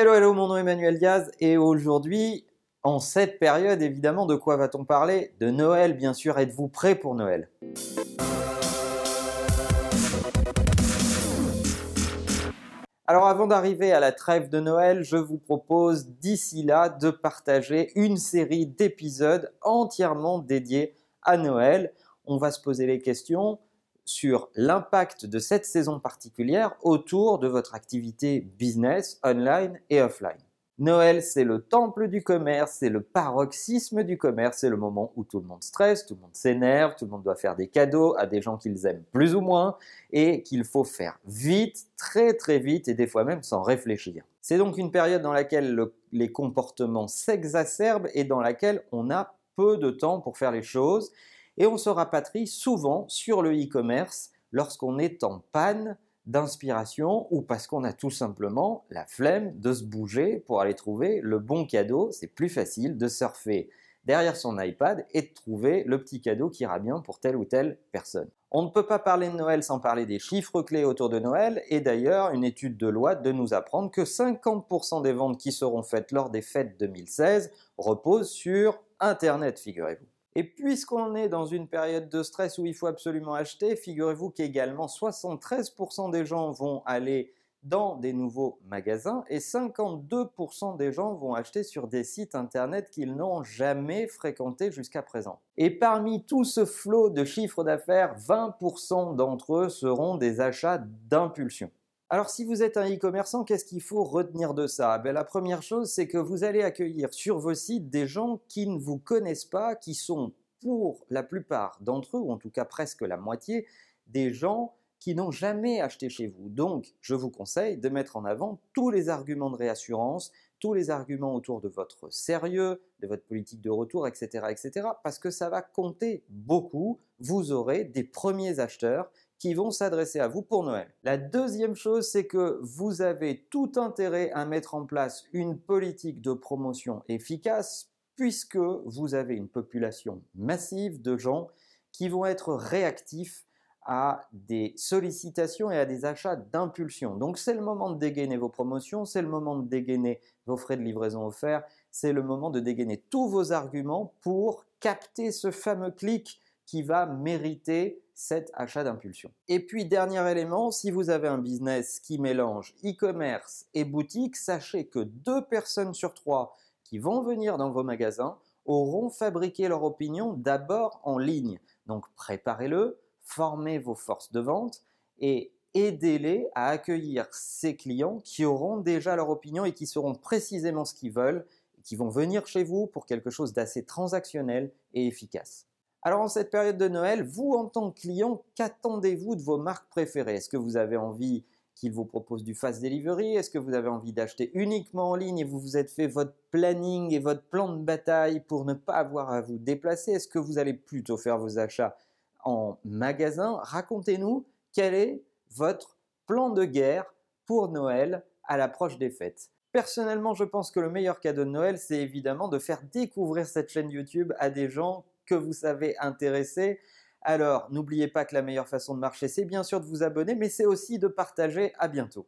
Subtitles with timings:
[0.00, 2.46] Hello, hello, mon nom est Emmanuel Diaz et aujourd'hui,
[2.84, 5.34] en cette période, évidemment, de quoi va-t-on parler?
[5.40, 6.38] De Noël, bien sûr.
[6.38, 7.50] Êtes-vous prêts pour Noël?
[13.08, 17.90] Alors avant d'arriver à la trêve de Noël, je vous propose d'ici là de partager
[17.96, 21.92] une série d'épisodes entièrement dédiés à Noël.
[22.24, 23.58] On va se poser les questions
[24.08, 30.38] sur l'impact de cette saison particulière autour de votre activité business online et offline.
[30.78, 35.24] Noël, c'est le temple du commerce, c'est le paroxysme du commerce, c'est le moment où
[35.24, 38.16] tout le monde stresse, tout le monde s'énerve, tout le monde doit faire des cadeaux
[38.16, 39.76] à des gens qu'ils aiment plus ou moins
[40.10, 44.24] et qu'il faut faire vite, très très vite et des fois même sans réfléchir.
[44.40, 45.78] C'est donc une période dans laquelle
[46.12, 51.12] les comportements s'exacerbent et dans laquelle on a peu de temps pour faire les choses
[51.58, 57.66] et on se rapatrie souvent sur le e-commerce lorsqu'on est en panne d'inspiration ou parce
[57.66, 62.10] qu'on a tout simplement la flemme de se bouger pour aller trouver le bon cadeau.
[62.12, 63.70] C'est plus facile de surfer
[64.04, 67.44] derrière son iPad et de trouver le petit cadeau qui ira bien pour telle ou
[67.44, 68.28] telle personne.
[68.50, 71.62] On ne peut pas parler de Noël sans parler des chiffres clés autour de Noël
[71.68, 75.82] et d'ailleurs une étude de loi de nous apprendre que 50% des ventes qui seront
[75.82, 80.06] faites lors des fêtes 2016 reposent sur Internet, figurez-vous.
[80.38, 84.86] Et puisqu'on est dans une période de stress où il faut absolument acheter, figurez-vous qu'également
[84.86, 91.64] 73% des gens vont aller dans des nouveaux magasins et 52% des gens vont acheter
[91.64, 95.40] sur des sites internet qu'ils n'ont jamais fréquentés jusqu'à présent.
[95.56, 100.78] Et parmi tout ce flot de chiffres d'affaires, 20% d'entre eux seront des achats
[101.10, 101.68] d'impulsion.
[102.10, 104.96] Alors si vous êtes un e-commerçant, qu'est-ce qu'il faut retenir de ça?
[104.96, 108.66] Ben, La première chose, c'est que vous allez accueillir sur vos sites des gens qui
[108.66, 112.64] ne vous connaissent pas, qui sont pour la plupart d'entre eux, ou en tout cas
[112.64, 113.66] presque la moitié,
[114.06, 116.48] des gens qui n'ont jamais acheté chez vous.
[116.48, 120.88] Donc, je vous conseille de mettre en avant tous les arguments de réassurance, tous les
[120.88, 124.44] arguments autour de votre sérieux, de votre politique de retour, etc.,
[125.04, 126.98] parce que ça va compter beaucoup.
[127.20, 130.92] Vous aurez des premiers acheteurs qui vont s'adresser à vous pour Noël.
[131.04, 136.20] La deuxième chose, c'est que vous avez tout intérêt à mettre en place une politique
[136.20, 141.48] de promotion efficace puisque vous avez une population massive de gens
[141.92, 143.46] qui vont être réactifs
[143.90, 147.16] à des sollicitations et à des achats d'impulsion.
[147.16, 150.76] Donc c'est le moment de dégainer vos promotions, c'est le moment de dégainer vos frais
[150.76, 155.90] de livraison offerts, c'est le moment de dégainer tous vos arguments pour capter ce fameux
[155.90, 156.38] clic
[156.68, 159.32] qui va mériter cet achat d'impulsion.
[159.48, 164.86] Et puis, dernier élément, si vous avez un business qui mélange e-commerce et boutique, sachez
[164.86, 168.36] que deux personnes sur trois qui vont venir dans vos magasins
[168.66, 171.58] auront fabriqué leur opinion d'abord en ligne.
[171.86, 174.82] Donc, préparez-le, formez vos forces de vente
[175.20, 180.84] et aidez-les à accueillir ces clients qui auront déjà leur opinion et qui sauront précisément
[180.84, 181.46] ce qu'ils veulent,
[181.82, 185.64] qui vont venir chez vous pour quelque chose d'assez transactionnel et efficace.
[186.02, 189.88] Alors en cette période de Noël, vous en tant que client, qu'attendez-vous de vos marques
[189.90, 190.36] préférées?
[190.36, 191.44] Est-ce que vous avez envie
[191.74, 193.36] qu'ils vous proposent du fast delivery?
[193.36, 196.34] Est-ce que vous avez envie d'acheter uniquement en ligne et vous vous êtes fait votre
[196.50, 200.12] planning et votre plan de bataille pour ne pas avoir à vous déplacer?
[200.12, 201.96] Est-ce que vous allez plutôt faire vos achats
[202.44, 203.58] en magasin?
[203.62, 207.12] Racontez-nous quel est votre plan de guerre
[207.46, 209.50] pour Noël à l'approche des fêtes.
[209.72, 213.68] Personnellement, je pense que le meilleur cadeau de Noël, c'est évidemment de faire découvrir cette
[213.68, 216.80] chaîne YouTube à des gens que vous savez intéresser.
[217.22, 220.34] Alors, n'oubliez pas que la meilleure façon de marcher, c'est bien sûr de vous abonner,
[220.34, 221.72] mais c'est aussi de partager.
[221.78, 222.26] À bientôt.